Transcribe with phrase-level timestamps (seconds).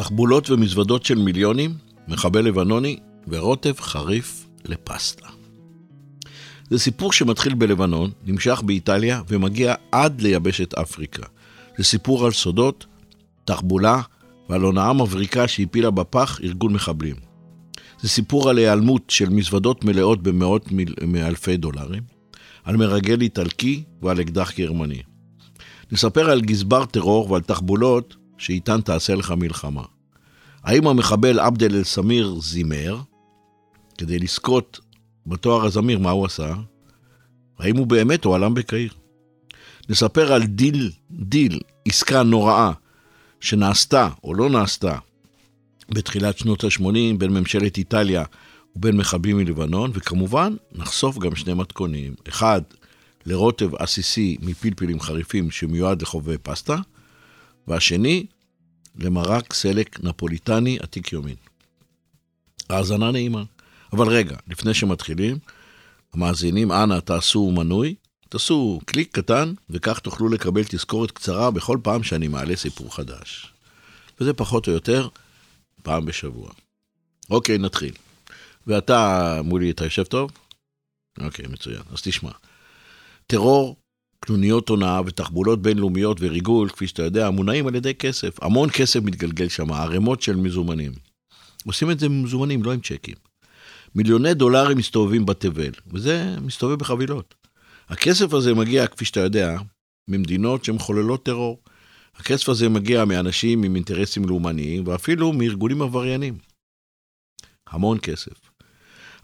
[0.00, 1.74] תחבולות ומזוודות של מיליונים,
[2.08, 2.98] מחבל לבנוני
[3.28, 5.28] ורוטב חריף לפסטה.
[6.70, 11.22] זה סיפור שמתחיל בלבנון, נמשך באיטליה ומגיע עד ליבשת אפריקה.
[11.78, 12.86] זה סיפור על סודות,
[13.44, 14.00] תחבולה
[14.48, 17.16] ועל הונאה מבריקה שהפילה בפח ארגון מחבלים.
[18.00, 20.94] זה סיפור על היעלמות של מזוודות מלאות במאות מיל...
[21.06, 22.02] מאלפי דולרים,
[22.64, 25.02] על מרגל איטלקי ועל אקדח גרמני.
[25.92, 29.82] נספר על גזבר טרור ועל תחבולות שאיתן תעשה לך מלחמה.
[30.62, 33.00] האם המחבל עבד אל-סמיר זימר,
[33.98, 34.80] כדי לזכות
[35.26, 36.54] בתואר הזמיר, מה הוא עשה?
[37.58, 38.92] האם הוא באמת הועלם בקהיר?
[39.88, 42.72] נספר על דיל, דיל, עסקה נוראה,
[43.40, 44.98] שנעשתה או לא נעשתה
[45.88, 48.24] בתחילת שנות ה-80 בין ממשלת איטליה
[48.76, 52.14] ובין מחבלים מלבנון, וכמובן נחשוף גם שני מתכונים.
[52.28, 52.62] אחד,
[53.26, 56.76] לרוטב עסיסי מפלפלים חריפים שמיועד לחובבי פסטה,
[57.70, 58.26] והשני,
[58.98, 61.36] למרק סלק נפוליטני עתיק יומין.
[62.70, 63.42] האזנה נעימה.
[63.92, 65.38] אבל רגע, לפני שמתחילים,
[66.14, 67.94] המאזינים, אנא תעשו מנוי,
[68.28, 73.52] תעשו קליק קטן, וכך תוכלו לקבל תזכורת קצרה בכל פעם שאני מעלה סיפור חדש.
[74.20, 75.08] וזה פחות או יותר
[75.82, 76.50] פעם בשבוע.
[77.30, 77.94] אוקיי, נתחיל.
[78.66, 80.30] ואתה מולי, אתה יושב טוב?
[81.20, 81.82] אוקיי, מצוין.
[81.92, 82.30] אז תשמע.
[83.26, 83.76] טרור,
[84.20, 88.42] קנוניות הונאה ותחבולות בינלאומיות וריגול, כפי שאתה יודע, מונעים על ידי כסף.
[88.42, 90.92] המון כסף מתגלגל שם, ערימות של מזומנים.
[91.66, 93.14] עושים את זה במזומנים, לא עם צ'קים.
[93.94, 97.34] מיליוני דולרים מסתובבים בתבל, וזה מסתובב בחבילות.
[97.88, 99.58] הכסף הזה מגיע, כפי שאתה יודע,
[100.08, 101.62] ממדינות שמחוללות טרור.
[102.16, 106.38] הכסף הזה מגיע מאנשים עם אינטרסים לאומניים, ואפילו מארגונים עבריינים.
[107.68, 108.50] המון כסף.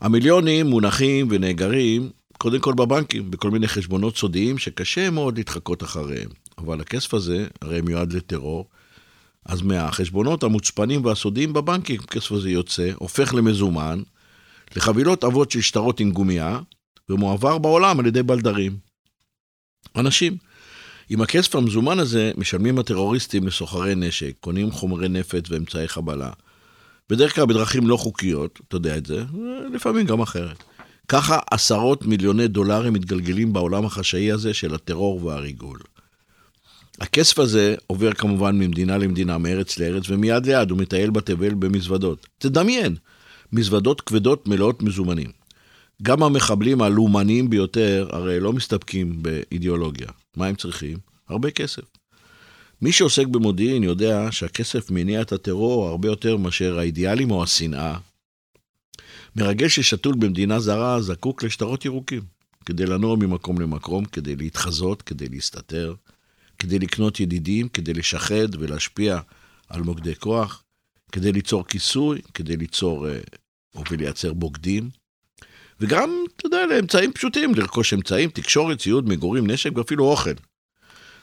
[0.00, 6.30] המיליונים מונחים ונאגרים קודם כל בבנקים, בכל מיני חשבונות סודיים שקשה מאוד להתחקות אחריהם.
[6.58, 8.68] אבל הכסף הזה הרי מיועד לטרור,
[9.44, 14.02] אז מהחשבונות המוצפנים והסודיים בבנקים, הכסף הזה יוצא, הופך למזומן,
[14.76, 16.60] לחבילות עבות של שטרות עם גומייה,
[17.08, 18.76] ומועבר בעולם על ידי בלדרים.
[19.96, 20.36] אנשים.
[21.08, 26.30] עם הכסף המזומן הזה משלמים הטרוריסטים לסוחרי נשק, קונים חומרי נפץ ואמצעי חבלה.
[27.10, 29.24] בדרך כלל בדרכים לא חוקיות, אתה יודע את זה,
[29.74, 30.64] לפעמים גם אחרת.
[31.08, 35.78] ככה עשרות מיליוני דולרים מתגלגלים בעולם החשאי הזה של הטרור והריגול.
[37.00, 42.26] הכסף הזה עובר כמובן ממדינה למדינה, מארץ לארץ, ומיד ליד הוא מטייל בתבל במזוודות.
[42.38, 42.96] תדמיין,
[43.52, 45.30] מזוודות כבדות מלאות מזומנים.
[46.02, 50.08] גם המחבלים הלאומניים ביותר הרי לא מסתפקים באידיאולוגיה.
[50.36, 50.98] מה הם צריכים?
[51.28, 51.82] הרבה כסף.
[52.82, 57.96] מי שעוסק במודיעין יודע שהכסף מניע את הטרור הרבה יותר מאשר האידיאלים או השנאה.
[59.36, 62.22] מרגל ששתול במדינה זרה זקוק לשטרות ירוקים,
[62.66, 65.94] כדי לנוע ממקום למקום, כדי להתחזות, כדי להסתתר,
[66.58, 69.20] כדי לקנות ידידים, כדי לשחד ולהשפיע
[69.68, 70.62] על מוקדי כוח,
[71.12, 73.18] כדי ליצור כיסוי, כדי ליצור אה,
[73.90, 74.90] ולייצר בוגדים.
[75.80, 80.30] וגם, אתה יודע, לאמצעים פשוטים, לרכוש אמצעים, תקשורת, ציוד, מגורים, נשק ואפילו אוכל.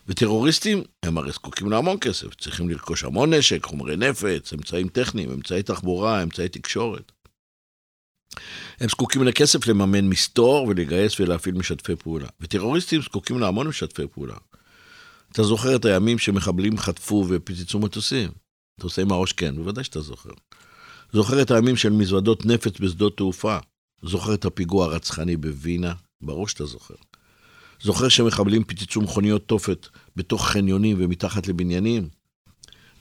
[0.07, 5.63] וטרוריסטים, הם הרי זקוקים להמון כסף, צריכים לרכוש המון נשק, חומרי נפץ, אמצעים טכניים, אמצעי
[5.63, 7.12] תחבורה, אמצעי תקשורת.
[8.80, 12.27] הם זקוקים לכסף לממן מסתור ולגייס ולהפעיל משתפי פעולה.
[12.41, 14.35] וטרוריסטים זקוקים להמון משתפי פעולה.
[15.31, 18.30] אתה זוכר את הימים שמחבלים חטפו ופיצצו מטוסים?
[18.77, 20.30] אתה עושה עם הראש כן, בוודאי שאתה זוכר.
[21.13, 23.57] זוכר את הימים של מזוודות נפץ בשדות תעופה?
[24.03, 25.94] זוכר את הפיגוע הרצחני בווינה?
[26.21, 26.95] ברור שאתה זוכר.
[27.81, 32.09] זוכר שמחבלים פיצצו מכוניות תופת בתוך חניונים ומתחת לבניינים?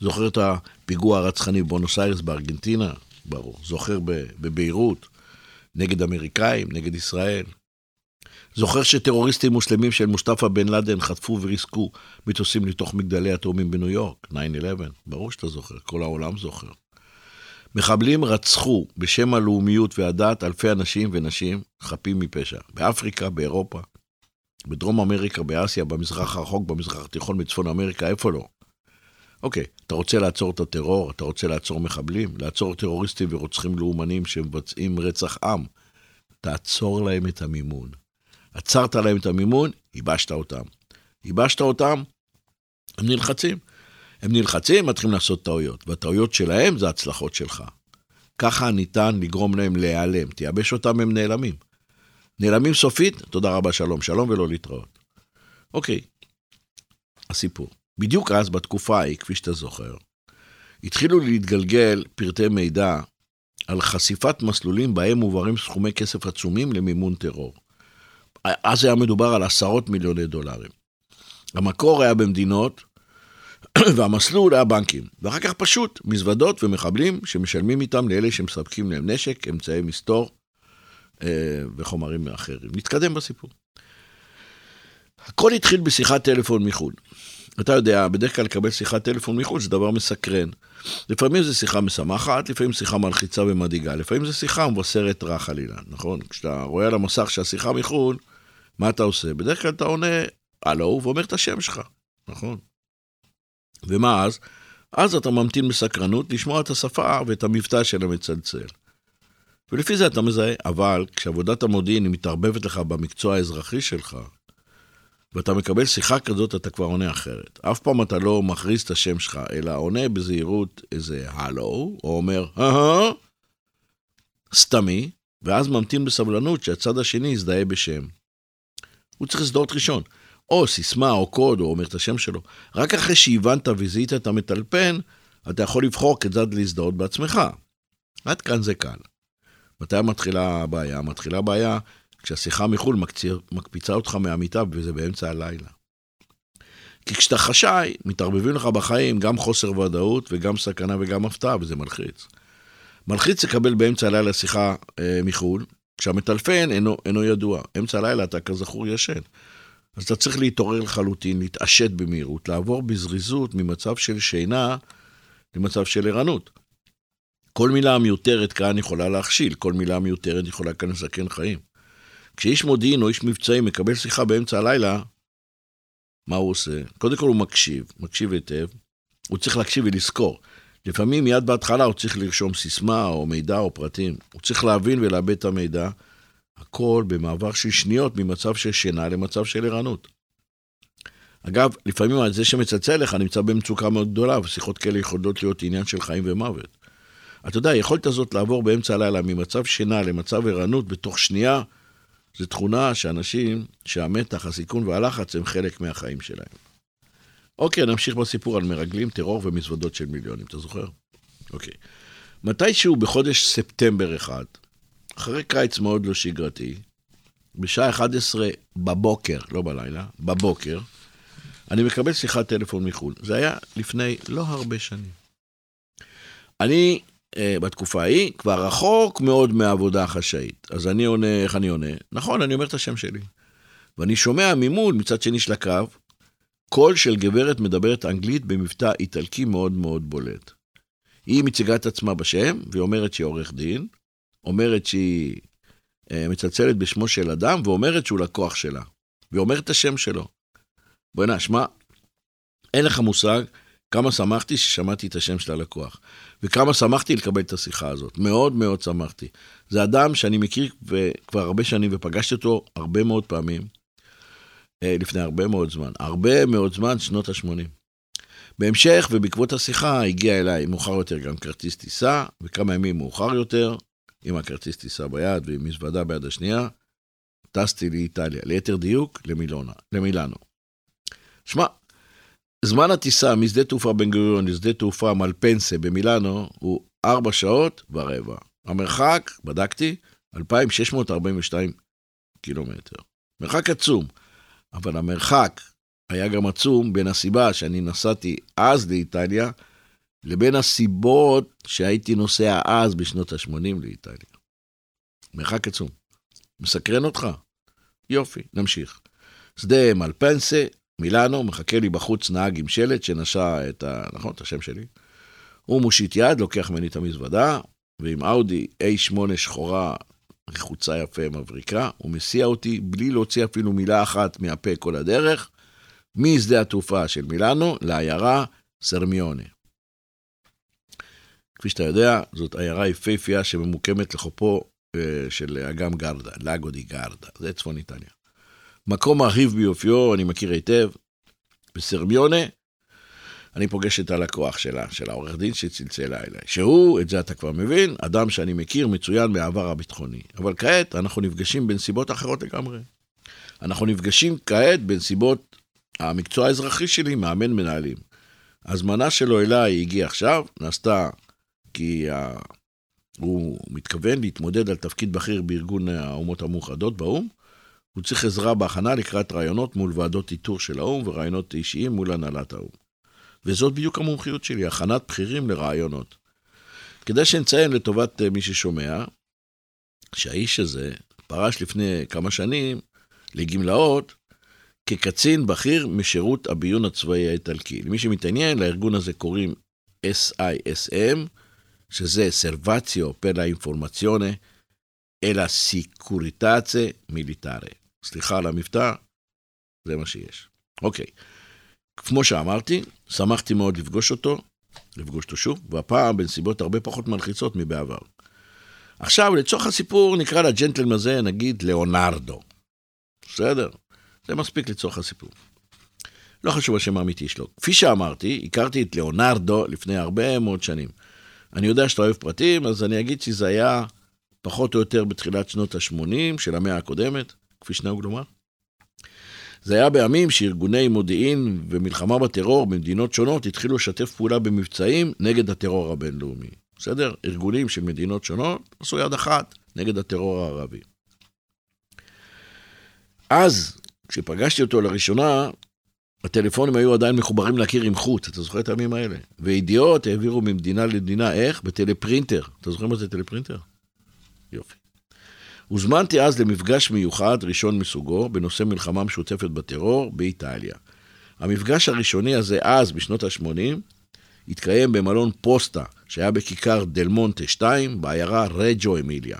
[0.00, 2.92] זוכר את הפיגוע הרצחני בבונוס איירס בארגנטינה?
[3.24, 3.58] ברור.
[3.64, 3.98] זוכר
[4.40, 5.06] בביירות?
[5.74, 7.44] נגד אמריקאים, נגד ישראל?
[8.54, 11.92] זוכר שטרוריסטים מוסלמים של מוסטפא בן לאדן חטפו וריסקו
[12.26, 14.34] מטוסים לתוך מגדלי התאומים בניו יורק, 9-11,
[15.06, 16.68] ברור שאתה זוכר, כל העולם זוכר.
[17.74, 22.58] מחבלים רצחו בשם הלאומיות והדת אלפי אנשים ונשים חפים מפשע.
[22.74, 23.80] באפריקה, באירופה,
[24.66, 28.44] בדרום אמריקה, באסיה, במזרח הרחוק, במזרח התיכון, בצפון אמריקה, איפה לא?
[29.42, 31.10] אוקיי, אתה רוצה לעצור את הטרור?
[31.10, 32.34] אתה רוצה לעצור מחבלים?
[32.38, 35.64] לעצור טרוריסטים ורוצחים לאומנים שמבצעים רצח עם?
[36.40, 37.90] תעצור להם את המימון.
[38.54, 40.62] עצרת להם את המימון, ייבשת אותם.
[41.24, 42.02] ייבשת אותם,
[42.98, 43.58] הם נלחצים.
[44.22, 47.62] הם נלחצים, מתחילים לעשות טעויות, והטעויות שלהם זה הצלחות שלך.
[48.38, 51.54] ככה ניתן לגרום להם להיעלם, תייבש אותם, הם נעלמים.
[52.40, 54.98] נעלמים סופית, תודה רבה, שלום, שלום ולא להתראות.
[55.74, 56.00] אוקיי,
[57.30, 57.70] הסיפור.
[57.98, 59.94] בדיוק אז, בתקופה ההיא, כפי שאתה זוכר,
[60.84, 63.00] התחילו להתגלגל פרטי מידע
[63.66, 67.54] על חשיפת מסלולים בהם מועברים סכומי כסף עצומים למימון טרור.
[68.44, 70.70] אז היה מדובר על עשרות מיליוני דולרים.
[71.54, 72.82] המקור היה במדינות,
[73.96, 75.04] והמסלול היה בנקים.
[75.22, 80.30] ואחר כך פשוט מזוודות ומחבלים שמשלמים איתם לאלה שמספקים להם נשק, אמצעי מסתור
[81.22, 82.70] אה, וחומרים אחרים.
[82.76, 83.50] נתקדם בסיפור.
[85.26, 86.92] הכל התחיל בשיחת טלפון מחו"ל.
[87.60, 90.48] אתה יודע, בדרך כלל לקבל שיחת טלפון מחו"ל זה דבר מסקרן.
[91.08, 96.20] לפעמים זו שיחה משמחת, לפעמים שיחה מלחיצה ומדאיגה, לפעמים זו שיחה מבשרת רע חלילה, נכון?
[96.20, 98.16] כשאתה רואה על המסך שהשיחה מחו"ל,
[98.78, 99.34] מה אתה עושה?
[99.34, 100.06] בדרך כלל אתה עונה
[100.66, 101.80] הלו ואומר את השם שלך,
[102.28, 102.58] נכון?
[103.86, 104.38] ומה אז?
[104.92, 108.66] אז אתה ממתין בסקרנות לשמוע את השפה ואת המבטא של המצלצל.
[109.72, 114.16] ולפי זה אתה מזהה, אבל כשעבודת המודיעין היא מתערבבת לך במקצוע האזרחי שלך,
[115.34, 117.58] ואתה מקבל שיחה כזאת, אתה כבר עונה אחרת.
[117.62, 122.46] אף פעם אתה לא מכריז את השם שלך, אלא עונה בזהירות איזה הלו, או אומר,
[124.54, 125.10] סתמי,
[125.42, 128.06] ואז ממתין בסבלנות שהצד השני יזדהה בשם.
[129.18, 130.02] הוא צריך להזדהות ראשון.
[130.50, 132.42] או סיסמה או קוד, או אומר את השם שלו.
[132.74, 134.98] רק אחרי שהבנת וזיהית את המטלפן,
[135.50, 137.40] אתה יכול לבחור כיצד להזדהות בעצמך.
[138.24, 138.96] עד כאן זה קל.
[139.80, 141.02] מתי מתחילה הבעיה?
[141.02, 141.78] מתחילה הבעיה
[142.22, 145.68] כשהשיחה מחו"ל מקציר, מקפיצה אותך מהמיטה וזה באמצע הלילה.
[147.06, 152.28] כי כשאתה חשאי, מתערבבים לך בחיים גם חוסר ודאות וגם סכנה וגם הפתעה, וזה מלחיץ.
[153.08, 155.64] מלחיץ לקבל באמצע הלילה שיחה אה, מחו"ל,
[155.98, 157.62] כשהמטלפן אינו, אינו ידוע.
[157.78, 159.20] אמצע הלילה אתה כזכור ישן.
[159.96, 164.76] אז אתה צריך להתעורר לחלוטין, להתעשת במהירות, לעבור בזריזות ממצב של שינה
[165.56, 166.50] למצב של ערנות.
[167.52, 171.71] כל מילה מיותרת כאן יכולה להכשיל, כל מילה מיותרת יכולה כאן לסכן חיים.
[172.36, 175.02] כשאיש מודיעין או איש מבצעי מקבל שיחה באמצע הלילה,
[176.26, 176.82] מה הוא עושה?
[176.98, 178.66] קודם כל הוא מקשיב, מקשיב היטב,
[179.28, 180.40] הוא צריך להקשיב ולזכור.
[180.86, 184.16] לפעמים מיד בהתחלה הוא צריך לרשום סיסמה או מידע או פרטים.
[184.32, 185.90] הוא צריך להבין ולאבד את המידע.
[186.56, 190.08] הכל במעבר של שניות ממצב של שינה למצב של ערנות.
[191.42, 196.00] אגב, לפעמים זה שמצלצל לך נמצא במצוקה מאוד גדולה, ושיחות כאלה יכולות להיות עניין של
[196.00, 196.78] חיים ומוות.
[197.48, 201.62] אתה יודע, היכולת הזאת לעבור באמצע הלילה ממצב שינה למצב ערנות בתוך שנייה,
[202.38, 206.52] זו תכונה שאנשים, שהמתח, הסיכון והלחץ הם חלק מהחיים שלהם.
[207.58, 210.86] אוקיי, נמשיך בסיפור על מרגלים, טרור ומזוודות של מיליונים, אתה זוכר?
[211.52, 211.74] אוקיי.
[212.44, 214.44] מתישהו בחודש ספטמבר אחד,
[215.16, 216.74] אחרי קיץ מאוד לא שגרתי,
[217.54, 220.78] בשעה 11 בבוקר, לא בלילה, בבוקר,
[221.70, 223.14] אני מקבל שיחת טלפון מחו"ל.
[223.22, 225.10] זה היה לפני לא הרבה שנים.
[226.60, 227.00] אני,
[227.38, 230.66] בתקופה ההיא, כבר רחוק מאוד מהעבודה החשאית.
[230.70, 231.90] אז אני עונה, איך אני עונה?
[232.12, 233.20] נכון, אני אומר את השם שלי.
[233.98, 235.86] ואני שומע ממול, מצד שני של הקו,
[236.68, 240.50] קול של גברת מדברת אנגלית במבטא איטלקי מאוד מאוד בולט.
[241.26, 243.86] היא מציגה את עצמה בשם, והיא אומרת שהיא עורך דין,
[244.44, 245.36] אומרת שהיא
[246.12, 248.82] אה, מצלצלת בשמו של אדם, ואומרת שהוא לקוח שלה.
[249.32, 250.28] והיא אומרת את השם שלו.
[251.14, 251.64] בוא'נה, שמע,
[252.74, 253.42] אין לך מושג
[253.92, 256.00] כמה שמחתי ששמעתי את השם של הלקוח,
[256.42, 258.18] וכמה שמחתי לקבל את השיחה הזאת.
[258.18, 259.28] מאוד מאוד שמחתי.
[259.68, 260.70] זה אדם שאני מכיר
[261.26, 263.62] כבר הרבה שנים, ופגשתי אותו הרבה מאוד פעמים,
[264.82, 265.92] אה, לפני הרבה מאוד זמן.
[265.98, 267.68] הרבה מאוד זמן, שנות ה-80.
[268.58, 273.76] בהמשך ובעקבות השיחה הגיע אליי מאוחר יותר גם כרטיס טיסה, וכמה ימים מאוחר יותר
[274.24, 276.68] עם הכרטיס טיסה ביד ועם מזוודה ביד השנייה,
[277.52, 280.36] טסתי לאיטליה, ליתר דיוק, למילונה, למילאנו.
[281.44, 281.66] שמע,
[282.64, 288.36] זמן הטיסה משדה תעופה בן גוריון לשדה תעופה מלפנסה במילאנו הוא 4 שעות ורבע.
[288.64, 289.96] המרחק, בדקתי,
[290.36, 291.72] 2,642
[292.42, 292.96] קילומטר.
[293.40, 294.06] מרחק עצום,
[294.72, 295.60] אבל המרחק
[296.10, 299.50] היה גם עצום בין הסיבה שאני נסעתי אז לאיטליה,
[300.24, 304.32] לבין הסיבות שהייתי נוסע אז בשנות ה-80 לאיטליה.
[305.34, 305.88] מרחק עצום.
[306.60, 307.26] מסקרן אותך?
[308.10, 309.00] יופי, נמשיך.
[309.56, 310.66] שדה מלפנסה,
[311.02, 314.04] מילאנו, מחכה לי בחוץ נהג עם שלט שנשה את, ה...
[314.12, 314.86] נכון, את השם שלי.
[315.66, 317.60] הוא מושיט יד, לוקח ממני את המזוודה,
[318.02, 319.96] ועם אאודי A8 שחורה,
[320.50, 325.50] רחוצה יפה, מבריקה, הוא מסיע אותי בלי להוציא אפילו מילה אחת מהפה כל הדרך,
[326.16, 328.44] משדה התעופה של מילאנו לעיירה
[328.82, 329.42] סרמיונה.
[331.54, 334.60] כפי שאתה יודע, זאת עיירה יפהפייה שממוקמת לחופו
[334.96, 338.21] אה, של אגם גרדה, לגו די גרדה, זה צפון איטליה.
[338.86, 340.90] מקום מרהיב ביופיו, אני מכיר היטב,
[341.74, 342.36] בסרמיונה,
[343.56, 347.52] אני פוגש את הלקוח שלה, של העורך דין שצלצלה אליי, שהוא, את זה אתה כבר
[347.52, 350.20] מבין, אדם שאני מכיר מצוין מהעבר הביטחוני.
[350.38, 352.78] אבל כעת אנחנו נפגשים בנסיבות אחרות לגמרי.
[353.62, 355.56] אנחנו נפגשים כעת בנסיבות
[356.00, 357.96] המקצוע האזרחי שלי, מאמן מנהלים.
[358.64, 361.10] הזמנה שלו אליי הגיעה עכשיו, נעשתה
[361.74, 362.32] כי ה...
[363.18, 367.28] הוא מתכוון להתמודד על תפקיד בכיר בארגון האומות המאוחדות באו"ם.
[367.92, 372.52] הוא צריך עזרה בהכנה לקראת רעיונות מול ועדות איתור של האו"ם ורעיונות אישיים מול הנהלת
[372.52, 372.82] האו"ם.
[373.44, 376.14] וזאת בדיוק המומחיות שלי, הכנת בכירים לרעיונות.
[377.06, 379.04] כדי שנציין לטובת אה, מי ששומע,
[380.14, 380.92] שהאיש הזה
[381.26, 382.80] פרש לפני כמה שנים
[383.34, 384.14] לגמלאות
[384.86, 387.82] כקצין בכיר משירות הביון הצבאי האיטלקי.
[387.82, 389.54] למי שמתעניין, לארגון הזה קוראים
[390.06, 391.18] SISM,
[391.90, 394.30] שזה סרבציו פלה אינפורמציונה
[395.24, 397.81] אלא סיקוריטציה מיליטרי.
[398.04, 398.92] סליחה על המבטא,
[399.88, 400.48] זה מה שיש.
[400.82, 401.06] אוקיי.
[401.96, 404.38] כמו שאמרתי, שמחתי מאוד לפגוש אותו,
[404.96, 407.98] לפגוש אותו שוב, והפעם בנסיבות הרבה פחות מלחיצות מבעבר.
[408.98, 412.40] עכשיו, לצורך הסיפור, נקרא לג'נטלמן הזה, נגיד, ליאונרדו.
[413.28, 413.68] בסדר?
[414.26, 415.30] זה מספיק לצורך הסיפור.
[416.44, 417.48] לא חשוב השם האמיתי שלו.
[417.60, 420.88] כפי שאמרתי, הכרתי את ליאונרדו לפני הרבה מאוד שנים.
[421.52, 423.84] אני יודע שאתה אוהב פרטים, אז אני אגיד שזה היה
[424.42, 428.22] פחות או יותר בתחילת שנות ה-80 של המאה הקודמת, כפי שנהוג לומר.
[429.62, 435.92] זה היה בימים שארגוני מודיעין ומלחמה בטרור במדינות שונות התחילו לשתף פעולה במבצעים נגד הטרור
[435.92, 436.50] הבינלאומי.
[436.76, 437.12] בסדר?
[437.24, 440.80] ארגונים של מדינות שונות עשו יד אחת נגד הטרור הערבי.
[443.30, 443.76] אז,
[444.08, 445.50] כשפגשתי אותו לראשונה,
[446.24, 449.16] הטלפונים היו עדיין מחוברים לקיר עם חוט, אתה זוכר את הימים האלה?
[449.38, 451.62] וידיעות העבירו ממדינה למדינה, איך?
[451.62, 452.42] בטלפרינטר.
[452.60, 453.56] אתה זוכר מה זה טלפרינטר?
[454.52, 454.81] יופי.
[455.72, 460.74] הוזמנתי אז למפגש מיוחד, ראשון מסוגו, בנושא מלחמה משותפת בטרור באיטליה.
[461.40, 463.78] המפגש הראשוני הזה, אז, בשנות ה-80,
[464.48, 469.38] התקיים במלון פוסטה, שהיה בכיכר דל מונטה 2, בעיירה רג'ו אמיליה.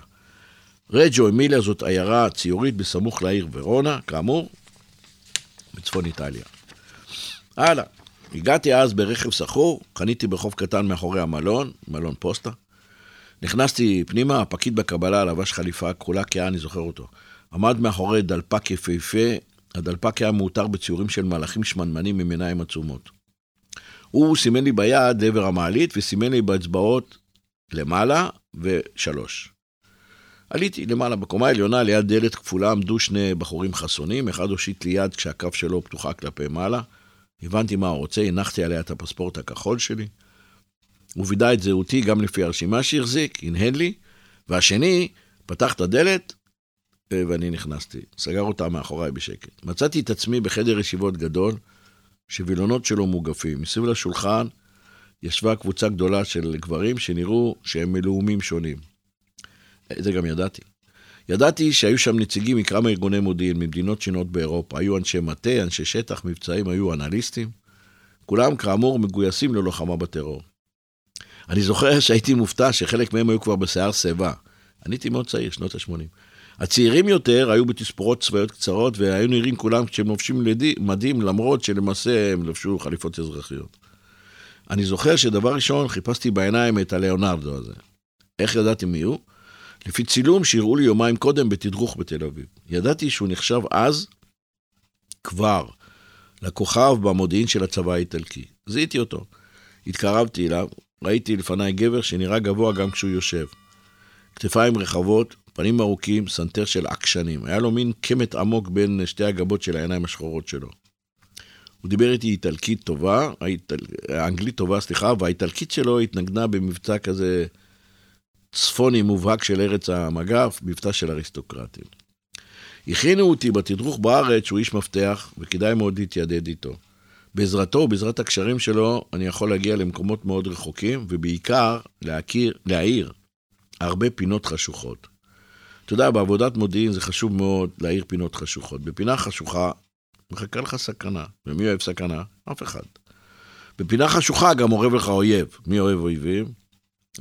[0.90, 4.48] רג'ו אמיליה זאת עיירה ציורית בסמוך לעיר ורונה, כאמור,
[5.74, 6.44] בצפון איטליה.
[7.56, 7.84] הלאה.
[8.34, 12.50] הגעתי אז ברכב סחור, חניתי בחוף קטן מאחורי המלון, מלון פוסטה.
[13.42, 17.08] נכנסתי פנימה, הפקיד בקבלה לבש חליפה כחולה כהה, אני זוכר אותו.
[17.52, 19.28] עמד מאחורי דלפק יפהפה,
[19.74, 23.10] הדלפק היה מאותר בציורים של מלאכים שמנמנים עם עיניים עצומות.
[24.10, 27.18] הוא סימן לי ביד לעבר המעלית וסימן לי באצבעות
[27.72, 29.52] למעלה ושלוש.
[30.50, 35.14] עליתי למעלה בקומה העליונה, ליד דלת כפולה עמדו שני בחורים חסונים, אחד הושיט לי יד
[35.14, 36.80] כשהכף שלו פתוחה כלפי מעלה.
[37.42, 40.06] הבנתי מה הוא רוצה, הנחתי עליה את הפספורט הכחול שלי.
[41.14, 43.92] הוא וידא את זהותי גם לפי הרשימה שהחזיק, הנהן לי,
[44.48, 45.08] והשני
[45.46, 46.34] פתח את הדלת
[47.12, 48.00] אה, ואני נכנסתי.
[48.18, 49.64] סגר אותה מאחוריי בשקט.
[49.64, 51.54] מצאתי את עצמי בחדר ישיבות גדול,
[52.28, 53.60] שווילונות שלו מוגפים.
[53.60, 54.46] מסביב לשולחן
[55.22, 58.76] ישבה קבוצה גדולה של גברים שנראו שהם מלאומים שונים.
[59.90, 60.62] אה, זה גם ידעתי.
[61.28, 64.78] ידעתי שהיו שם נציגים מכמה ארגוני מודיעין ממדינות שונות באירופה.
[64.78, 67.50] היו אנשי מטה, אנשי שטח, מבצעים, היו אנליסטים.
[68.26, 70.42] כולם, כאמור, מגויסים ללוחמה בטרור.
[71.48, 74.32] אני זוכר שהייתי מופתע שחלק מהם היו כבר בשיער שיבה.
[74.86, 75.92] אני הייתי מאוד צעיר, שנות ה-80.
[76.58, 80.44] הצעירים יותר היו בתספורות צבאיות קצרות, והיו נראים כולם כשהם לובשים
[80.80, 83.76] מדים, למרות שלמעשה הם לבשו חליפות אזרחיות.
[84.70, 87.72] אני זוכר שדבר ראשון חיפשתי בעיניים את הליאונרדו הזה.
[88.38, 89.18] איך ידעתי מי הוא?
[89.86, 92.46] לפי צילום שהראו לי יומיים קודם בתדרוך בתל אביב.
[92.70, 94.06] ידעתי שהוא נחשב אז
[95.24, 95.66] כבר
[96.42, 98.44] לכוכב במודיעין של הצבא האיטלקי.
[98.66, 99.24] זיהיתי אותו.
[99.86, 100.68] התקרבתי אליו,
[101.04, 103.46] ראיתי לפניי גבר שנראה גבוה גם כשהוא יושב.
[104.36, 107.44] כתפיים רחבות, פנים ארוכים, סנטר של עקשנים.
[107.44, 110.68] היה לו מין קמט עמוק בין שתי הגבות של העיניים השחורות שלו.
[111.80, 113.76] הוא דיבר איתי איטלקית טובה, האיטל...
[114.10, 117.46] אנגלית טובה, סליחה, והאיטלקית שלו התנגנה במבטא כזה
[118.52, 121.84] צפוני מובהק של ארץ המגף, מבטא של אריסטוקרטים.
[122.88, 126.76] הכינו אותי בתדרוך בארץ שהוא איש מפתח, וכדאי מאוד להתיידד איתו.
[127.34, 133.12] בעזרתו ובעזרת הקשרים שלו, אני יכול להגיע למקומות מאוד רחוקים, ובעיקר להכיר, להעיר
[133.80, 135.06] הרבה פינות חשוכות.
[135.84, 138.80] אתה יודע, בעבודת מודיעין זה חשוב מאוד להעיר פינות חשוכות.
[138.80, 139.70] בפינה חשוכה
[140.30, 141.24] מחכה לך סכנה.
[141.46, 142.22] ומי אוהב סכנה?
[142.52, 142.82] אף אחד.
[143.78, 145.58] בפינה חשוכה גם אורב לך אויב.
[145.66, 146.46] מי אוהב אויבים?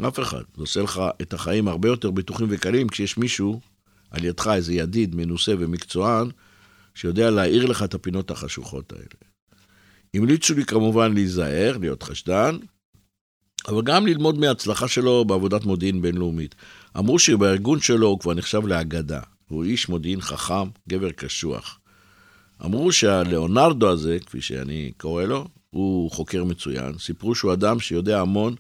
[0.08, 0.44] אף אחד.
[0.56, 3.62] זה עושה לך את החיים הרבה יותר בטוחים וקלים כשיש מישהו
[4.12, 6.30] על ידך, איזה ידיד מנוסה ומקצוען,
[6.96, 9.31] שיודע להאיר לך את הפינות החשוכות האלה.
[10.14, 12.58] המליצו לי כמובן להיזהר, להיות חשדן,
[13.68, 16.56] אבל גם ללמוד מההצלחה שלו בעבודת מודיעין בינלאומית.
[16.98, 19.20] אמרו שבארגון שלו הוא כבר נחשב לאגדה.
[19.48, 21.80] הוא איש מודיעין חכם, גבר קשוח.
[22.66, 26.98] אמרו שהלאונרדו הזה, כפי שאני קורא לו, הוא חוקר מצוין.
[26.98, 28.56] סיפרו שהוא אדם שיודע המון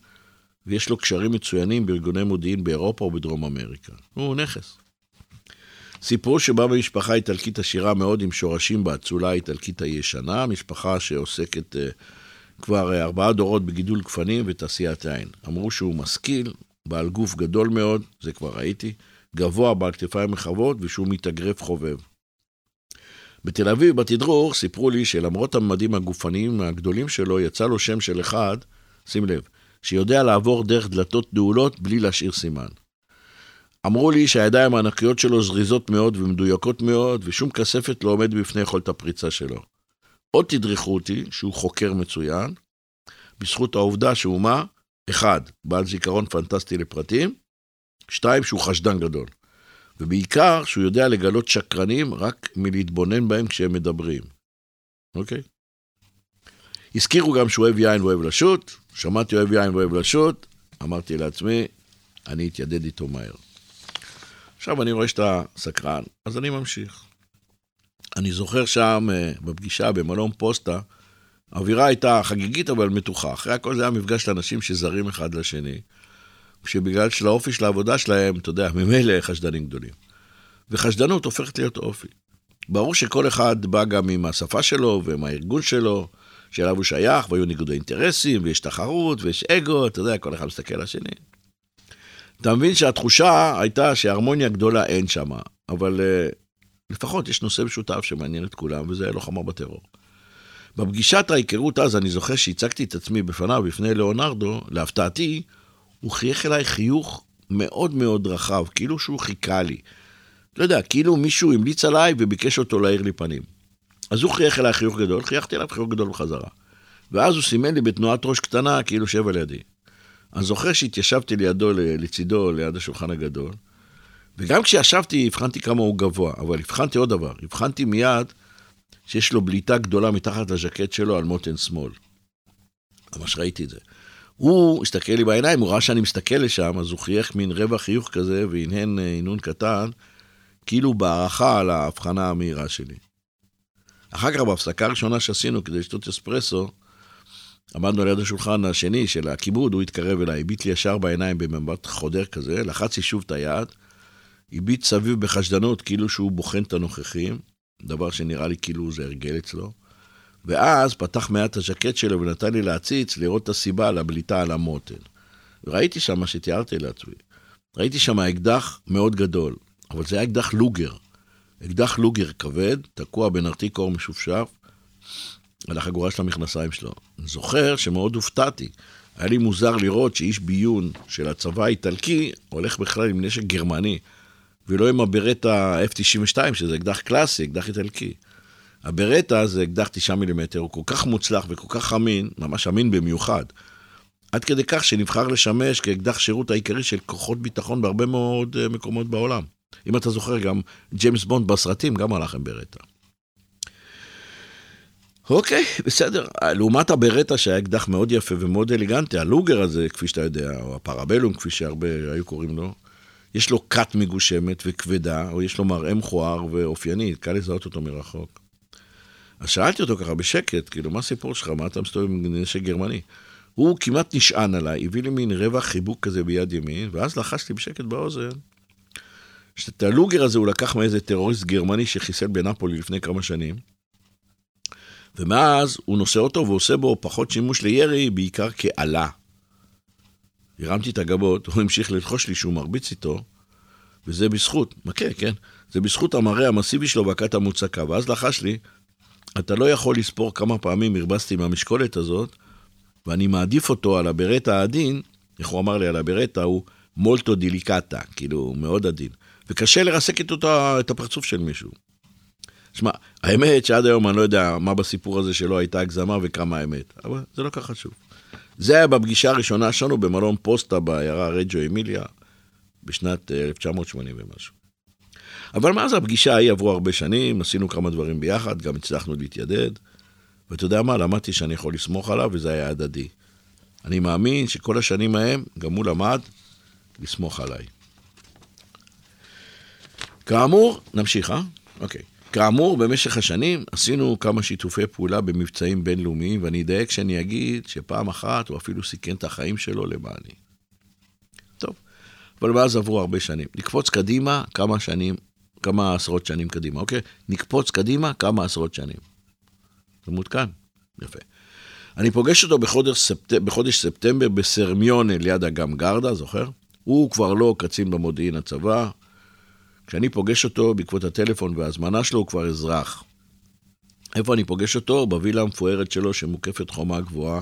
[0.67, 3.93] ויש לו קשרים מצוינים בארגוני מודיעין באירופה ובדרום אמריקה.
[4.13, 4.77] הוא נכס.
[6.01, 11.79] סיפרו שבא במשפחה איטלקית עשירה מאוד עם שורשים באצולה האיטלקית הישנה, משפחה שעוסקת uh,
[12.61, 15.27] כבר uh, ארבעה דורות בגידול גפנים ותעשיית יין.
[15.47, 16.53] אמרו שהוא משכיל,
[16.87, 18.93] בעל גוף גדול מאוד, זה כבר ראיתי,
[19.35, 21.97] גבוה, בעל כתפיים רחבות, ושהוא מתאגרף חובב.
[23.45, 28.57] בתל אביב, בתדרוך, סיפרו לי שלמרות הממדים הגופניים הגדולים שלו, יצא לו שם של אחד,
[29.05, 29.41] שים לב,
[29.81, 32.67] שיודע לעבור דרך דלתות נעולות בלי להשאיר סימן.
[33.85, 38.87] אמרו לי שהידיים הענקיות שלו זריזות מאוד ומדויקות מאוד, ושום כספת לא עומד בפני יכולת
[38.87, 39.61] הפריצה שלו.
[40.31, 42.53] עוד תדרכו אותי שהוא חוקר מצוין,
[43.39, 44.65] בזכות העובדה שהוא מה?
[45.09, 47.35] אחד, בעל זיכרון פנטסטי לפרטים,
[48.09, 49.25] שתיים, שהוא חשדן גדול.
[49.99, 54.21] ובעיקר שהוא יודע לגלות שקרנים רק מלהתבונן בהם כשהם מדברים.
[55.15, 55.41] אוקיי?
[56.95, 60.45] הזכירו גם שהוא אוהב יין ואוהב לשוט, שמעתי אוהב יין ואוהב לשוט,
[60.83, 61.67] אמרתי לעצמי,
[62.27, 63.50] אני אתיידד איתו מהר.
[64.61, 67.03] עכשיו אני רואה שאתה סקרן, אז אני ממשיך.
[68.17, 70.79] אני זוכר שם, אה, בפגישה במלון פוסטה,
[71.51, 73.33] האווירה הייתה חגיגית אבל מתוחה.
[73.33, 75.81] אחרי הכל זה היה מפגש של אנשים שזרים אחד לשני,
[76.65, 79.93] שבגלל של האופי של העבודה שלהם, אתה יודע, ממילא חשדנים גדולים.
[80.71, 82.07] וחשדנות הופכת להיות אופי.
[82.69, 86.07] ברור שכל אחד בא גם עם השפה שלו ועם הארגון שלו,
[86.51, 90.73] שאליו הוא שייך, והיו ניגודי אינטרסים, ויש תחרות, ויש אגו, אתה יודע, כל אחד מסתכל
[90.73, 91.11] על השני.
[92.41, 95.29] אתה מבין שהתחושה הייתה שהרמוניה גדולה אין שם,
[95.69, 96.35] אבל uh,
[96.89, 99.81] לפחות יש נושא משותף שמעניין את כולם, וזה לוחמה בטרור.
[100.75, 105.41] בפגישת ההיכרות אז, אני זוכר שהצגתי את עצמי בפניו, בפני ליאונרדו, להפתעתי,
[105.99, 109.77] הוא חייך אליי חיוך מאוד מאוד רחב, כאילו שהוא חיכה לי.
[110.57, 113.41] לא יודע, כאילו מישהו המליץ עליי וביקש אותו להאיר לי פנים.
[114.11, 116.49] אז הוא חייך אליי חיוך גדול, חייכתי אליו חיוך גדול בחזרה.
[117.11, 119.59] ואז הוא סימן לי בתנועת ראש קטנה, כאילו שב על ידי.
[120.35, 123.51] אני זוכר שהתיישבתי לידו, לצידו, ליד השולחן הגדול,
[124.37, 128.33] וגם כשישבתי, הבחנתי כמה הוא גבוה, אבל הבחנתי עוד דבר, הבחנתי מיד
[129.05, 131.91] שיש לו בליטה גדולה מתחת לז'קט שלו על מותן שמאל.
[133.17, 133.77] ממש ראיתי את זה.
[134.35, 138.09] הוא הסתכל לי בעיניים, הוא ראה שאני מסתכל לשם, אז הוא חייך מין רבע חיוך
[138.11, 139.89] כזה, והנהן אה, הנהון קטן,
[140.65, 142.95] כאילו בהערכה על ההבחנה המהירה שלי.
[144.11, 146.71] אחר כך, בהפסקה הראשונה שעשינו כדי לשתות אספרסו,
[147.75, 152.25] עמדנו ליד השולחן השני של הכיבוד, הוא התקרב אליי, הביט לי ישר בעיניים במבט חודר
[152.25, 153.67] כזה, לחץ לי שוב את היד,
[154.53, 157.39] הביט סביב בחשדנות, כאילו שהוא בוחן את הנוכחים,
[157.83, 159.71] דבר שנראה לי כאילו זה הרגל אצלו.
[160.45, 164.95] ואז פתח מעט הז'קט שלו ונתן לי להציץ, לראות את הסיבה לבליטה על המותן.
[165.63, 167.13] וראיתי שם מה שתיארתי לעצמי.
[167.77, 169.55] ראיתי שם אקדח מאוד גדול,
[169.91, 170.93] אבל זה היה אקדח לוגר.
[171.65, 174.49] אקדח לוגר כבד, תקוע בנרתיק אור משופשף,
[175.67, 176.91] על החגורה של המכנסיים שלו.
[177.19, 178.69] אני זוכר שמאוד הופתעתי.
[179.17, 183.99] היה לי מוזר לראות שאיש ביון של הצבא האיטלקי הולך בכלל עם נשק גרמני,
[184.67, 188.13] ולא עם הברטה F-92, שזה אקדח קלאסי, אקדח איטלקי.
[188.83, 193.45] הברטה זה אקדח 9 מילימטר, הוא כל כך מוצלח וכל כך אמין, ממש אמין במיוחד.
[194.31, 199.07] עד כדי כך שנבחר לשמש כאקדח שירות העיקרי של כוחות ביטחון בהרבה מאוד אה, מקומות
[199.07, 199.43] בעולם.
[199.87, 200.61] אם אתה זוכר, גם
[200.93, 202.79] ג'יימס בונד בסרטים גם הלך עם ברטה.
[205.31, 206.25] אוקיי, בסדר.
[206.43, 211.33] לעומת הברטה שהיה אקדח מאוד יפה ומאוד אליגנטי, הלוגר הזה, כפי שאתה יודע, או הפרבלום,
[211.33, 212.73] כפי שהרבה היו קוראים לו,
[213.35, 218.39] יש לו כת מגושמת וכבדה, או יש לו מראה מכוער ואופייני, קל לזהות אותו מרחוק.
[219.39, 221.49] אז שאלתי אותו ככה בשקט, כאילו, מה הסיפור שלך?
[221.49, 223.01] מה אתה מסתובב עם נשק גרמני?
[223.55, 227.85] הוא כמעט נשען עליי, הביא לי מין רווח חיבוק כזה ביד ימין, ואז לחשתי בשקט
[227.85, 228.29] באוזן.
[229.55, 233.55] שאת הלוגר הזה הוא לקח מאיזה טרוריסט גרמני שחיסל בנפולי לפני כמה שנים.
[235.15, 239.07] ומאז הוא נושא אותו ועושה בו פחות שימוש לירי, בעיקר כאלה.
[240.59, 243.23] הרמתי את הגבות, הוא המשיך ללחוש לי שהוא מרביץ איתו,
[244.07, 245.33] וזה בזכות, מכה, כן?
[245.71, 247.89] זה בזכות המראה המסיבי שלו והכת המוצקה.
[247.89, 248.57] ואז לחש לי,
[249.39, 252.35] אתה לא יכול לספור כמה פעמים הרבצתי עם המשקולת הזאת,
[253.07, 255.01] ואני מעדיף אותו על הברטה העדין,
[255.39, 256.63] איך הוא אמר לי על הברטה, הוא
[256.97, 259.09] מולטו דיליקטה, כאילו, מאוד עדין.
[259.49, 260.35] וקשה לרסק איתו
[260.79, 261.71] את הפרצוף של מישהו.
[262.73, 262.91] שמע,
[263.23, 267.19] האמת שעד היום אני לא יודע מה בסיפור הזה שלא הייתה הגזמה וכמה האמת, אבל
[267.35, 267.91] זה לא כך חשוב.
[268.57, 272.03] זה היה בפגישה הראשונה שלנו במלון פוסטה בעיירה רג'ו אמיליה
[272.83, 274.53] בשנת 1980 אה, ומשהו.
[275.53, 279.71] אבל מאז הפגישה ההיא עברו הרבה שנים, עשינו כמה דברים ביחד, גם הצלחנו להתיידד.
[280.49, 283.07] ואתה יודע מה, למדתי שאני יכול לסמוך עליו, וזה היה הדדי.
[283.85, 286.19] אני מאמין שכל השנים ההם, גם הוא למד
[286.99, 287.65] לסמוך עליי.
[290.25, 291.41] כאמור, נמשיך, אה?
[291.79, 292.01] אוקיי.
[292.31, 298.49] כאמור, במשך השנים עשינו כמה שיתופי פעולה במבצעים בינלאומיים, ואני אדייק כשאני אגיד שפעם אחת
[298.49, 300.33] הוא אפילו סיכן את החיים שלו למעני.
[301.57, 301.75] טוב,
[302.41, 303.47] אבל מאז עברו הרבה שנים.
[303.55, 305.15] נקפוץ קדימה כמה שנים,
[305.63, 307.01] כמה עשרות שנים קדימה, אוקיי?
[307.29, 308.97] נקפוץ קדימה כמה עשרות שנים.
[310.05, 310.45] זה מעודכן,
[311.01, 311.19] יפה.
[311.97, 313.33] אני פוגש אותו בחודש, ספט...
[313.33, 316.49] בחודש ספטמבר בסרמיונה ליד אגם גרדה, זוכר?
[316.83, 318.89] הוא כבר לא קצין במודיעין הצבא,
[319.91, 323.03] כשאני פוגש אותו בעקבות הטלפון וההזמנה שלו, הוא כבר אזרח.
[324.15, 325.07] איפה אני פוגש אותו?
[325.07, 327.41] בווילה המפוארת שלו, שמוקפת חומה גבוהה.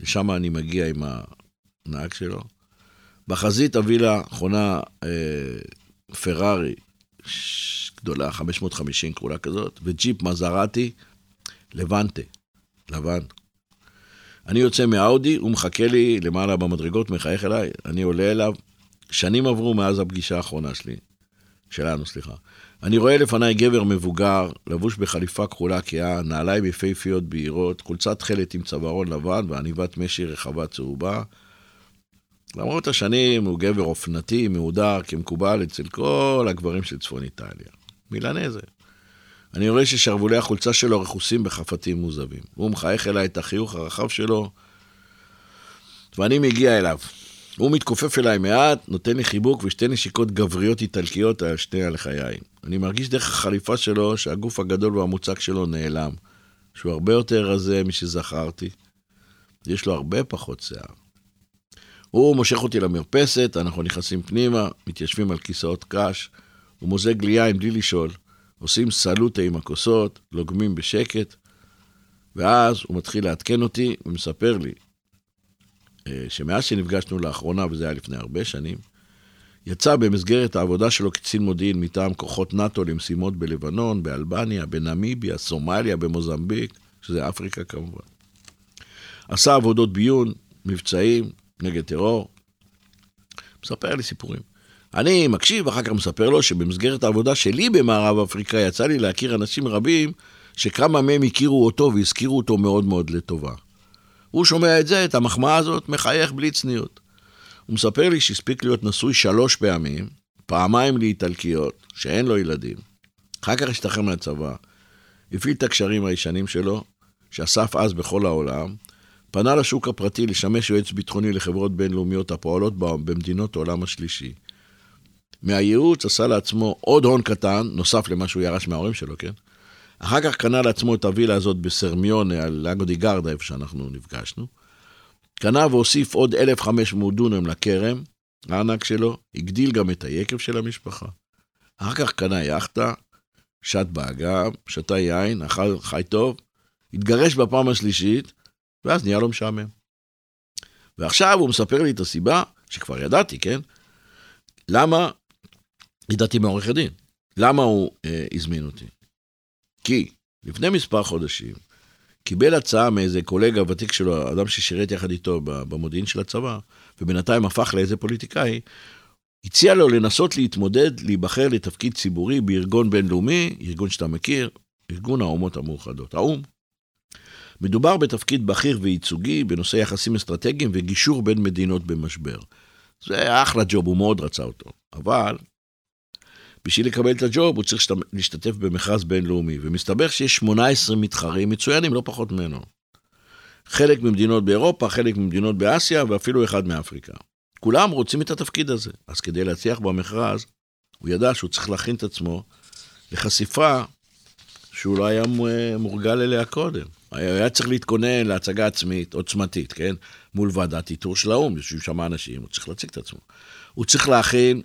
[0.00, 1.02] לשם אני מגיע עם
[1.86, 2.40] הנהג שלו.
[3.28, 5.58] בחזית הווילה חונה אה,
[6.22, 6.74] פרארי
[7.96, 10.90] גדולה, 550 כחולה כזאת, וג'יפ מזרטי,
[11.74, 12.22] לבנטה,
[12.90, 13.20] לבן.
[14.46, 18.52] אני יוצא מאאודי, הוא מחכה לי למעלה במדרגות, מחייך אליי, אני עולה אליו.
[19.10, 20.96] שנים עברו מאז הפגישה האחרונה שלי.
[21.70, 22.34] שלנו, סליחה.
[22.82, 28.62] אני רואה לפניי גבר מבוגר, לבוש בחליפה כחולה כהה, נעליים יפהפיות בהירות, חולצת תכלת עם
[28.62, 31.22] צווארון לבן ועניבת משי רחבה צהובה.
[32.56, 37.68] למרות השנים הוא גבר אופנתי, מהודר, כמקובל אצל כל הגברים של צפון איטליה.
[38.10, 38.60] מילנזה.
[39.54, 42.42] אני רואה ששרוולי החולצה שלו רכוסים בחפתים מוזבים.
[42.54, 44.50] הוא מחייך אליי את החיוך הרחב שלו,
[46.18, 46.98] ואני מגיע אליו.
[47.58, 52.40] הוא מתכופף אליי מעט, נותן לי חיבוק ושתי נשיקות גבריות איטלקיות על שתי הלחיים.
[52.64, 56.10] אני מרגיש דרך החליפה שלו שהגוף הגדול והמוצק שלו נעלם,
[56.74, 58.70] שהוא הרבה יותר רזה משזכרתי.
[59.66, 60.94] יש לו הרבה פחות שיער.
[62.10, 66.30] הוא מושך אותי למרפסת, אנחנו נכנסים פנימה, מתיישבים על כיסאות קש,
[66.78, 68.10] הוא מוזג לי יין בלי לשאול,
[68.58, 71.34] עושים סלוטה עם הכוסות, לוגמים בשקט,
[72.36, 74.72] ואז הוא מתחיל לעדכן אותי ומספר לי
[76.28, 78.78] שמאז שנפגשנו לאחרונה, וזה היה לפני הרבה שנים,
[79.66, 86.72] יצא במסגרת העבודה שלו קצין מודיעין מטעם כוחות נאט"ו למשימות בלבנון, באלבניה, בנמיביה, סומליה, במוזמביק,
[87.02, 88.04] שזה אפריקה כמובן.
[89.28, 90.32] עשה עבודות ביון,
[90.64, 91.30] מבצעים,
[91.62, 92.28] נגד טרור.
[93.64, 94.40] מספר לי סיפורים.
[94.94, 99.68] אני מקשיב, ואחר כך מספר לו שבמסגרת העבודה שלי במערב אפריקה יצא לי להכיר אנשים
[99.68, 100.12] רבים
[100.56, 103.52] שכמה מהם הכירו אותו והזכירו אותו מאוד מאוד לטובה.
[104.30, 107.00] הוא שומע את זה, את המחמאה הזאת, מחייך בלי צניעות.
[107.66, 110.08] הוא מספר לי שהספיק להיות נשוי שלוש פעמים,
[110.46, 112.76] פעמיים לאיטלקיות, שאין לו ילדים.
[113.42, 114.54] אחר כך השתחרר מהצבא,
[115.32, 116.84] הפעיל את הקשרים הישנים שלו,
[117.30, 118.74] שאסף אז בכל העולם,
[119.30, 124.32] פנה לשוק הפרטי לשמש יועץ ביטחוני לחברות בינלאומיות הפועלות במדינות העולם השלישי.
[125.42, 129.32] מהייעוץ עשה לעצמו עוד הון קטן, נוסף למה שהוא ירש מההורים שלו, כן?
[129.98, 134.46] אחר כך קנה לעצמו את הווילה הזאת בסרמיונה, על לאגו די גרדה, איפה שאנחנו נפגשנו.
[135.34, 138.02] קנה והוסיף עוד 1,500 דונם לכרם,
[138.48, 141.06] הענק שלו, הגדיל גם את היקב של המשפחה.
[141.78, 142.94] אחר כך קנה יאכטה,
[143.62, 146.36] שט באגם, שתה יין, אכל חי טוב,
[146.94, 148.32] התגרש בפעם השלישית,
[148.84, 149.66] ואז נהיה לו משעמם.
[150.98, 153.60] ועכשיו הוא מספר לי את הסיבה, שכבר ידעתי, כן?
[154.68, 155.10] למה,
[156.10, 156.90] ידעתי מעורך הדין,
[157.36, 158.86] למה הוא אה, הזמין אותי.
[159.84, 160.08] כי
[160.44, 161.54] לפני מספר חודשים
[162.24, 166.58] קיבל הצעה מאיזה קולגה ותיק שלו, אדם ששירת יחד איתו במודיעין של הצבא,
[167.00, 168.60] ובינתיים הפך לאיזה פוליטיקאי,
[169.44, 174.50] הציע לו לנסות להתמודד, להיבחר לתפקיד ציבורי בארגון בינלאומי, ארגון שאתה מכיר,
[174.90, 176.42] ארגון האומות המאוחדות, האו"ם.
[177.60, 182.38] מדובר בתפקיד בכיר וייצוגי בנושא יחסים אסטרטגיים וגישור בין מדינות במשבר.
[183.04, 184.70] זה אחלה ג'וב, הוא מאוד רצה אותו.
[184.92, 185.36] אבל
[186.64, 192.02] בשביל לקבל את הג'וב הוא צריך להשתתף במכרז בינלאומי, ומסתבר שיש 18 מתחרים מצוינים, לא
[192.04, 192.60] פחות ממנו.
[193.66, 197.12] חלק ממדינות באירופה, חלק ממדינות באסיה, ואפילו אחד מאפריקה.
[197.60, 198.90] כולם רוצים את התפקיד הזה.
[199.06, 200.46] אז כדי להצליח במכרז,
[200.98, 202.42] הוא ידע שהוא צריך להכין את עצמו
[203.12, 203.82] לחשיפה
[204.72, 205.22] שהוא לא היה
[205.78, 206.86] מורגל אליה קודם.
[207.12, 209.94] היה צריך להתכונן להצגה עצמית, עוצמתית, כן?
[210.34, 213.18] מול ועדת איתור של האו"ם, יושבים שם אנשים, הוא צריך להציג את עצמו.
[213.74, 214.62] הוא צריך להכין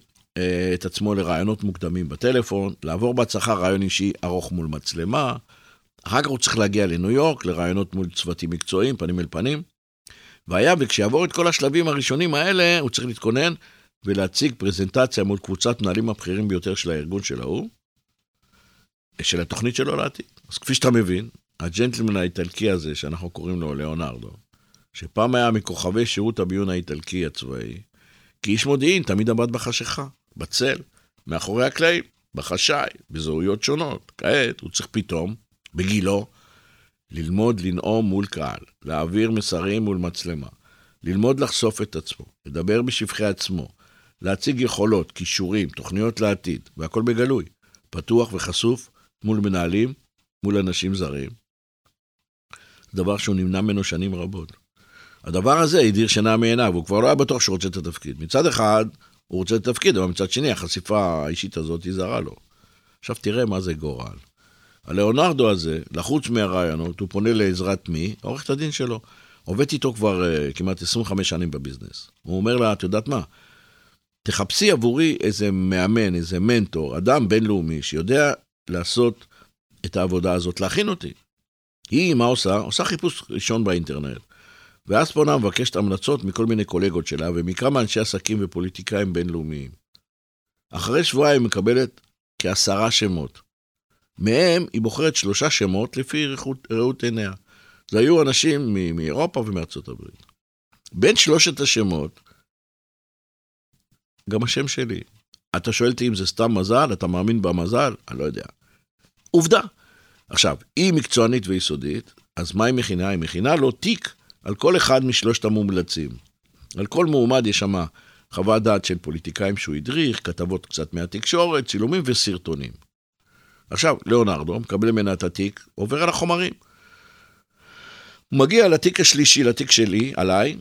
[0.73, 5.35] את עצמו לרעיונות מוקדמים בטלפון, לעבור בהצלחה רעיון אישי ארוך מול מצלמה,
[6.03, 9.63] אחר כך הוא צריך להגיע לניו יורק, לרעיונות מול צוותים מקצועיים, פנים אל פנים.
[10.47, 13.53] והיה, וכשיעבור את כל השלבים הראשונים האלה, הוא צריך להתכונן
[14.05, 17.67] ולהציג פרזנטציה מול קבוצת מנהלים הבכירים ביותר של הארגון של האו"ם.
[19.21, 20.25] של התוכנית שלו לעתיד.
[20.49, 24.31] אז כפי שאתה מבין, הג'נטלמן האיטלקי הזה, שאנחנו קוראים לו ליאונרדו,
[24.93, 27.77] שפעם היה מכוכבי שירות הביון האיטלקי הצבאי,
[28.41, 30.77] כאיש מודיעין תמיד עמד בחשיכה, בצל,
[31.27, 32.03] מאחורי הקלעים,
[32.35, 34.11] בחשאי, בזהויות שונות.
[34.17, 35.35] כעת הוא צריך פתאום,
[35.75, 36.27] בגילו,
[37.11, 40.47] ללמוד לנאום מול קהל, להעביר מסרים מול מצלמה,
[41.03, 43.67] ללמוד לחשוף את עצמו, לדבר בשבחי עצמו,
[44.21, 47.45] להציג יכולות, כישורים, תוכניות לעתיד, והכל בגלוי,
[47.89, 48.89] פתוח וחשוף
[49.23, 49.93] מול מנהלים,
[50.43, 51.29] מול אנשים זרים.
[52.93, 54.51] דבר שהוא נמנע ממנו שנים רבות.
[55.23, 58.23] הדבר הזה הדיר שינה מעיניו, הוא כבר לא היה בטוח שהוא רוצה את התפקיד.
[58.23, 58.85] מצד אחד,
[59.27, 62.36] הוא רוצה את התפקיד, אבל מצד שני, החשיפה האישית הזאת היא זרה לו.
[62.99, 64.17] עכשיו תראה מה זה גורל.
[64.86, 68.15] הלאונרדו הזה, לחוץ מהרעיונות, הוא פונה לעזרת מי?
[68.21, 68.99] עורכת הדין שלו.
[69.43, 72.12] עובד איתו כבר uh, כמעט 25 שנים בביזנס.
[72.21, 73.21] הוא אומר לה, את יודעת מה?
[74.23, 78.33] תחפשי עבורי איזה מאמן, איזה מנטור, אדם בינלאומי שיודע
[78.69, 79.25] לעשות
[79.86, 81.13] את העבודה הזאת, להכין אותי.
[81.89, 82.55] היא, מה עושה?
[82.55, 84.17] עושה חיפוש ראשון באינטרנט.
[84.87, 89.71] ואז פונה מבקשת המלצות מכל מיני קולגות שלה ומכמה אנשי עסקים ופוליטיקאים בינלאומיים.
[90.69, 92.01] אחרי שבועיים היא מקבלת
[92.39, 93.41] כעשרה שמות.
[94.17, 96.25] מהם היא בוחרת שלושה שמות לפי
[96.71, 97.31] ראות עיניה.
[97.91, 100.25] זה היו אנשים מאירופה ומארצות הברית.
[100.91, 102.19] בין שלושת השמות,
[104.29, 105.01] גם השם שלי.
[105.55, 107.93] אתה שואל אותי אם זה סתם מזל, אתה מאמין במזל?
[108.09, 108.43] אני לא יודע.
[109.31, 109.61] עובדה.
[110.29, 113.09] עכשיו, היא מקצוענית ויסודית, אז מה היא מכינה?
[113.09, 116.10] היא מכינה לו תיק על כל אחד משלושת המומלצים.
[116.77, 117.86] על כל מועמד יש שמה
[118.32, 122.71] חוות דעת של פוליטיקאים שהוא הדריך, כתבות קצת מהתקשורת, צילומים וסרטונים.
[123.69, 126.53] עכשיו, ליאונרדו מקבל ממנה את התיק, עובר על החומרים.
[128.29, 130.58] הוא מגיע לתיק השלישי, לתיק שלי, עליי,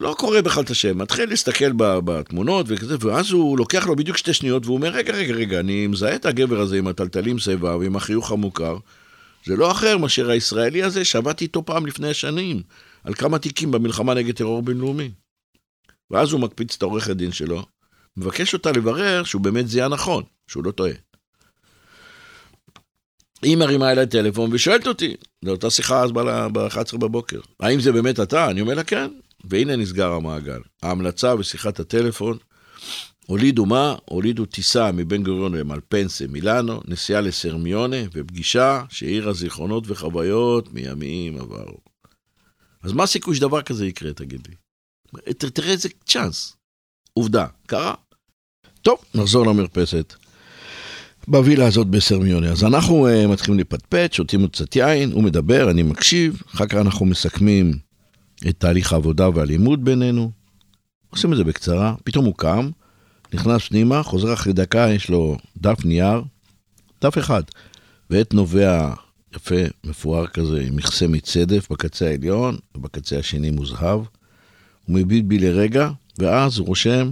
[0.00, 4.34] לא קורא בכלל את השם, מתחיל להסתכל בתמונות וכזה, ואז הוא לוקח לו בדיוק שתי
[4.34, 7.96] שניות, והוא אומר, רגע, רגע, רגע, אני מזהה את הגבר הזה עם הטלטלים שיבה ועם
[7.96, 8.76] החיוך המוכר.
[9.46, 12.62] זה לא אחר מאשר הישראלי הזה שעבדתי איתו פעם לפני שנים,
[13.04, 15.10] על כמה תיקים במלחמה נגד טרור בינלאומי.
[16.10, 17.66] ואז הוא מקפיץ את העורכת דין שלו,
[18.16, 20.92] מבקש אותה לברר שהוא באמת זיהה נכון, שהוא לא טועה.
[23.42, 28.20] היא מרימה אליי טלפון ושואלת אותי, זו אותה שיחה אז ב-11 בבוקר, האם זה באמת
[28.20, 28.50] אתה?
[28.50, 29.10] אני אומר לה כן,
[29.44, 30.60] והנה נסגר המעגל.
[30.82, 32.38] ההמלצה ושיחת הטלפון
[33.26, 33.94] הולידו מה?
[34.04, 41.78] הולידו טיסה מבן גוריון למלפנסה מילאנו, נסיעה לסרמיונה ופגישה שהעירה זיכרונות וחוויות מימים עברו.
[42.82, 44.54] אז מה הסיכוי שדבר כזה יקרה, תגיד לי?
[45.32, 46.56] תראה איזה צ'אנס.
[47.12, 47.94] עובדה, קרה.
[48.82, 50.14] טוב, נחזור למרפסת.
[51.28, 52.50] בווילה הזאת בסרמיונה.
[52.50, 56.74] אז אנחנו uh, מתחילים לפטפט, שותים עוד קצת יין, הוא מדבר, אני מקשיב, אחר כך
[56.74, 57.78] אנחנו מסכמים
[58.48, 60.30] את תהליך העבודה והלימוד בינינו.
[61.10, 62.70] עושים את זה בקצרה, פתאום הוא קם,
[63.34, 66.22] נכנס פנימה, חוזר אחרי דקה, יש לו דף נייר,
[67.02, 67.42] דף אחד,
[68.10, 68.94] ועט נובע
[69.36, 74.00] יפה, מפואר כזה, עם מכסה מצדף בקצה העליון, ובקצה השני מוזהב.
[74.84, 77.10] הוא מביט בי לרגע, ואז הוא רושם,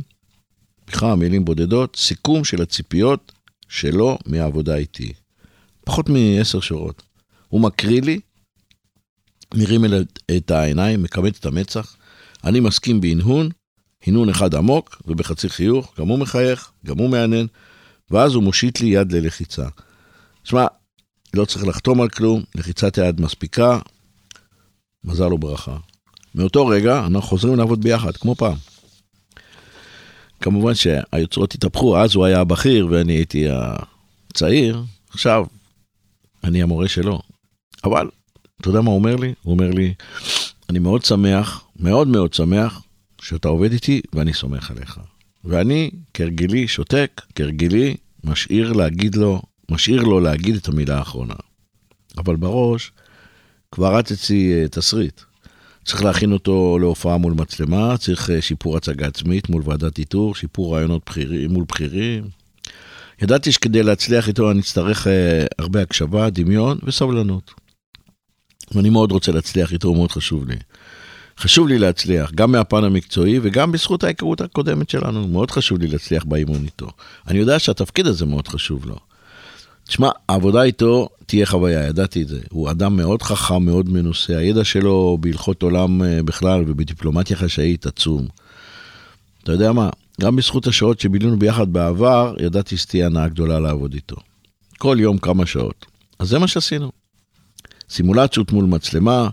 [0.87, 3.33] בכמה מילים בודדות, סיכום של הציפיות
[3.69, 5.13] שלו מהעבודה איתי.
[5.85, 7.03] פחות מעשר שורות.
[7.49, 8.21] הוא מקריא לי,
[9.55, 9.85] מרים
[10.37, 11.97] את העיניים, מכמת את המצח,
[12.45, 13.49] אני מסכים בהנהון,
[14.07, 17.47] הנהון אחד עמוק ובחצי חיוך, גם הוא מחייך, גם הוא מהנהן,
[18.11, 19.67] ואז הוא מושיט לי יד ללחיצה.
[20.45, 20.67] שמע,
[21.35, 23.79] לא צריך לחתום על כלום, לחיצת היד מספיקה,
[25.05, 25.77] מזל וברכה.
[26.35, 28.57] מאותו רגע אנחנו חוזרים לעבוד ביחד, כמו פעם.
[30.41, 35.47] כמובן שהיוצרות התהפכו, אז הוא היה הבכיר ואני הייתי הצעיר, עכשיו
[36.45, 37.21] אני המורה שלו.
[37.85, 38.09] אבל,
[38.61, 39.35] אתה יודע מה הוא אומר לי?
[39.43, 39.95] הוא אומר לי,
[40.71, 42.83] אני מאוד שמח, מאוד מאוד שמח,
[43.23, 45.01] שאתה עובד איתי ואני סומך עליך.
[45.45, 51.35] ואני, כהרגלי, שותק, כהרגלי, משאיר להגיד לו, משאיר לו להגיד את המילה האחרונה.
[52.19, 52.93] אבל בראש,
[53.73, 55.21] כבר רצתי אה, תסריט.
[55.85, 60.77] צריך להכין אותו להופעה מול מצלמה, צריך אה, שיפור הצגה עצמית מול ועדת איתור, שיפור
[60.77, 62.25] רעיונות בחירים, מול בכירים.
[63.23, 67.55] ידעתי שכדי להצליח איתו אני אצטרך אה, הרבה הקשבה, דמיון וסבלנות.
[68.75, 70.57] ואני מאוד רוצה להצליח איתו, הוא מאוד חשוב לי.
[71.39, 75.29] חשוב לי להצליח, גם מהפן המקצועי וגם בזכות ההיכרות הקודמת שלנו.
[75.29, 76.89] מאוד חשוב לי להצליח באימון איתו.
[77.29, 78.97] אני יודע שהתפקיד הזה מאוד חשוב לו.
[79.89, 82.41] תשמע, העבודה איתו תהיה חוויה, ידעתי את זה.
[82.51, 88.27] הוא אדם מאוד חכם, מאוד מנוסה, הידע שלו בהלכות עולם אה, בכלל ובדיפלומטיה חשאית עצום.
[89.43, 89.91] אתה יודע מה,
[90.21, 94.17] גם בזכות השעות שבילינו ביחד בעבר, ידעתי שתהיה הנאה גדולה לעבוד איתו.
[94.79, 95.87] כל יום כמה שעות.
[96.19, 96.93] אז זה מה שעשינו.
[97.91, 99.29] סימולציות מול מצלמה,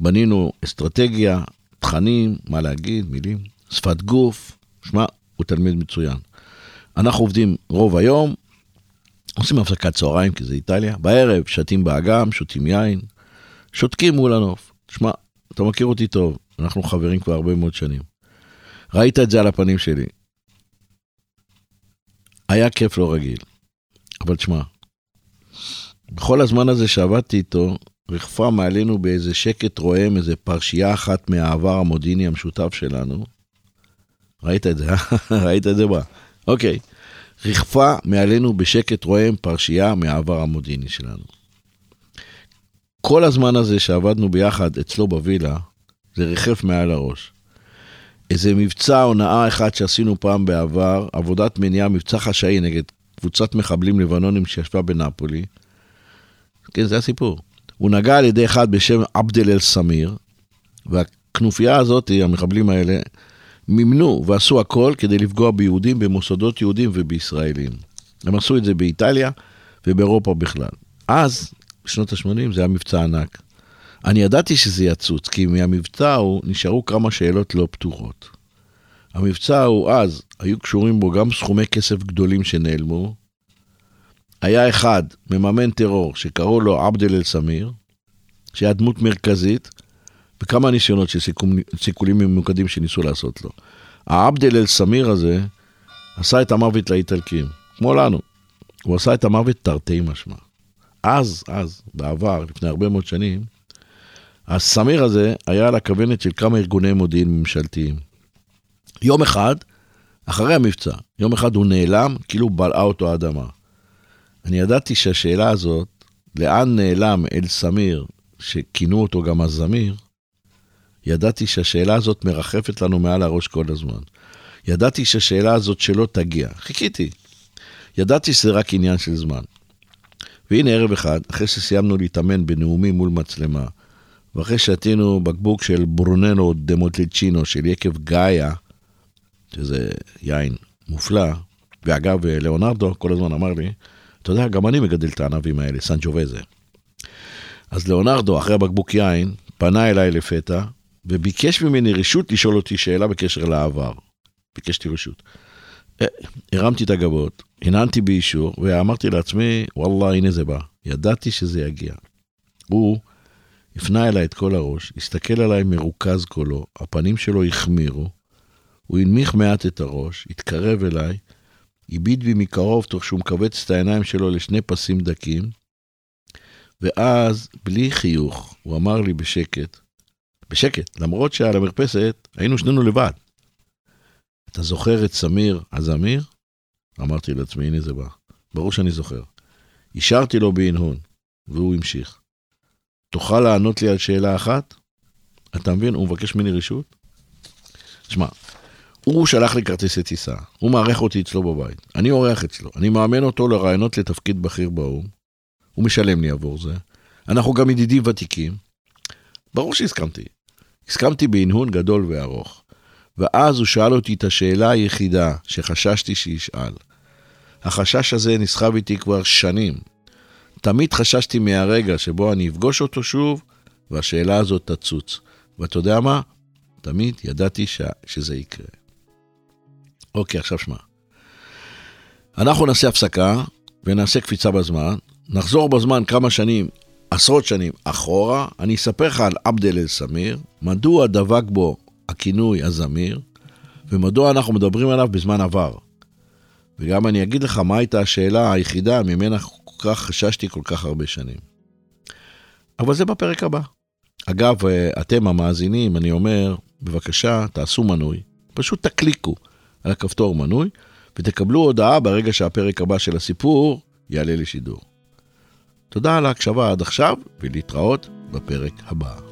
[0.00, 1.44] בנינו אסטרטגיה,
[1.78, 3.38] תכנים, מה להגיד, מילים,
[3.70, 4.58] שפת גוף.
[4.84, 5.04] שמע,
[5.36, 6.16] הוא תלמיד מצוין.
[6.96, 8.34] אנחנו עובדים רוב היום,
[9.36, 13.00] עושים הפסקת צהריים, כי זה איטליה, בערב שתים באגם, שותים יין,
[13.72, 14.72] שותקים מול הנוף.
[14.86, 15.10] תשמע,
[15.52, 18.02] אתה מכיר אותי טוב, אנחנו חברים כבר הרבה מאוד שנים.
[18.94, 20.06] ראית את זה על הפנים שלי.
[22.48, 23.38] היה כיף לא רגיל.
[24.20, 24.62] אבל תשמע,
[26.12, 27.78] בכל הזמן הזה שעבדתי איתו,
[28.10, 33.24] ריחפה מעלינו באיזה שקט רועם, איזה פרשייה אחת מהעבר המודיעיני המשותף שלנו.
[34.42, 34.96] ראית את זה, אה?
[35.44, 36.02] ראית את זה בה?
[36.48, 36.78] אוקיי.
[37.44, 41.24] ריחפה מעלינו בשקט רועם פרשייה מהעבר המודיעיני שלנו.
[43.00, 45.56] כל הזמן הזה שעבדנו ביחד אצלו בווילה,
[46.16, 47.32] זה ריחף מעל הראש.
[48.30, 52.82] איזה מבצע הונאה אחד שעשינו פעם בעבר, עבודת מניעה, מבצע חשאי נגד
[53.20, 55.44] קבוצת מחבלים לבנונים שישבה בנפולי.
[56.74, 57.38] כן, זה הסיפור.
[57.80, 60.16] הוא נגע על ידי אחד בשם עבדל אל-סמיר,
[60.86, 62.98] והכנופיה הזאת, המחבלים האלה,
[63.68, 67.70] מימנו ועשו הכל כדי לפגוע ביהודים במוסדות יהודים ובישראלים.
[68.24, 69.30] הם עשו את זה באיטליה
[69.86, 70.68] ובאירופה בכלל.
[71.08, 71.50] אז,
[71.84, 73.42] בשנות ה-80, זה היה מבצע ענק.
[74.04, 78.28] אני ידעתי שזה יצוץ, כי מהמבצע ההוא נשארו כמה שאלות לא פתורות.
[79.14, 83.14] המבצע ההוא אז, היו קשורים בו גם סכומי כסף גדולים שנעלמו.
[84.42, 87.72] היה אחד, מממן טרור, שקראו לו עבדל אל-סמיר,
[88.54, 89.70] שהיה דמות מרכזית,
[90.42, 91.18] וכמה ניסיונות של
[91.76, 93.50] סיכולים ממוקדים שניסו לעשות לו.
[94.06, 95.40] העבדל אל-סמיר הזה
[96.16, 98.20] עשה את המוות לאיטלקים, כמו לנו.
[98.84, 100.34] הוא עשה את המוות תרתי משמע.
[101.02, 103.42] אז, אז, בעבר, לפני הרבה מאוד שנים,
[104.48, 107.96] הסמיר הזה היה על הכוונת של כמה ארגוני מודיעין ממשלתיים.
[109.02, 109.56] יום אחד,
[110.26, 113.46] אחרי המבצע, יום אחד הוא נעלם, כאילו בלעה אותו האדמה.
[114.44, 115.88] אני ידעתי שהשאלה הזאת,
[116.38, 118.06] לאן נעלם אל סמיר,
[118.38, 119.94] שכינו אותו גם הזמיר,
[121.06, 124.00] ידעתי שהשאלה הזאת מרחפת לנו מעל הראש כל הזמן.
[124.68, 126.48] ידעתי שהשאלה הזאת שלא תגיע.
[126.56, 127.10] חיכיתי.
[127.98, 129.42] ידעתי שזה רק עניין של זמן.
[130.50, 133.66] והנה ערב אחד, אחרי שסיימנו להתאמן בנאומים מול מצלמה,
[134.34, 138.52] ואחרי שתינו בקבוק של ברוננו דמוטליצ'ינו של יקב גאיה,
[139.54, 139.90] שזה
[140.22, 140.54] יין
[140.88, 141.28] מופלא,
[141.82, 143.72] ואגב, ליאונרדו כל הזמן אמר לי,
[144.22, 146.40] אתה יודע, גם אני מגדל את הענבים האלה, סנג'ובזה.
[147.70, 150.62] אז ליאונרדו, אחרי הבקבוק יין, פנה אליי לפתע,
[151.04, 153.92] וביקש ממני רשות לשאול אותי שאלה בקשר לעבר.
[154.54, 155.22] ביקשתי רשות.
[156.02, 156.06] אה,
[156.52, 160.58] הרמתי את הגבות, הנענתי באישור, ואמרתי לעצמי, וואלה, הנה זה בא.
[160.84, 161.94] ידעתי שזה יגיע.
[162.68, 162.98] הוא
[163.76, 168.08] הפנה אליי את כל הראש, הסתכל עליי מרוכז קולו, הפנים שלו החמירו,
[168.86, 171.18] הוא הנמיך מעט את הראש, התקרב אליי,
[171.92, 175.50] הביט בי מקרוב תוך שהוא מכווץ את העיניים שלו לשני פסים דקים,
[176.80, 179.78] ואז, בלי חיוך, הוא אמר לי בשקט,
[180.50, 183.10] בשקט, למרות שעל המרפסת היינו שנינו לבד.
[184.50, 186.24] אתה זוכר את סמיר הזמיר?
[187.00, 188.08] אמרתי לעצמי, הנה זה בא.
[188.54, 189.22] ברור שאני זוכר.
[189.94, 190.96] השארתי לו בהנהון,
[191.48, 192.20] והוא המשיך.
[193.12, 194.74] תוכל לענות לי על שאלה אחת?
[195.56, 195.94] אתה מבין?
[195.94, 196.96] הוא מבקש ממני רשות?
[198.08, 198.26] שמע,
[199.04, 203.22] הוא שלח לי כרטיסי טיסה, הוא מארח אותי אצלו בבית, אני אורח אצלו, אני מאמן
[203.22, 205.06] אותו לרעיונות לתפקיד בכיר באו"ם,
[205.74, 206.74] הוא משלם לי עבור זה,
[207.28, 208.52] אנחנו גם ידידים ותיקים.
[209.54, 210.24] ברור שהסכמתי.
[210.88, 212.62] הסכמתי בהנהון גדול וארוך.
[213.18, 216.72] ואז הוא שאל אותי את השאלה היחידה שחששתי שישאל.
[217.62, 219.74] החשש הזה נסחב איתי כבר שנים.
[220.62, 223.42] תמיד חששתי מהרגע שבו אני אפגוש אותו שוב,
[223.90, 225.20] והשאלה הזאת תצוץ.
[225.58, 226.20] ואתה יודע מה?
[226.80, 227.80] תמיד ידעתי ש...
[228.06, 228.79] שזה יקרה.
[230.14, 230.76] אוקיי, עכשיו שמע.
[232.38, 233.44] אנחנו נעשה הפסקה
[233.84, 234.94] ונעשה קפיצה בזמן,
[235.28, 236.68] נחזור בזמן כמה שנים,
[237.10, 241.76] עשרות שנים אחורה, אני אספר לך על עבדל אל-סמיר, מדוע דבק בו
[242.08, 243.20] הכינוי הזמיר,
[243.88, 245.74] ומדוע אנחנו מדברים עליו בזמן עבר.
[246.78, 251.06] וגם אני אגיד לך מה הייתה השאלה היחידה ממנה כל כך חששתי כל כך הרבה
[251.06, 251.38] שנים.
[252.78, 253.60] אבל זה בפרק הבא.
[254.26, 254.56] אגב,
[255.00, 258.22] אתם המאזינים, אני אומר, בבקשה, תעשו מנוי,
[258.54, 259.34] פשוט תקליקו
[259.84, 260.68] על הכפתור מנוי,
[261.18, 264.80] ותקבלו הודעה ברגע שהפרק הבא של הסיפור יעלה לשידור.
[265.88, 269.29] תודה על ההקשבה עד עכשיו, ולהתראות בפרק הבא.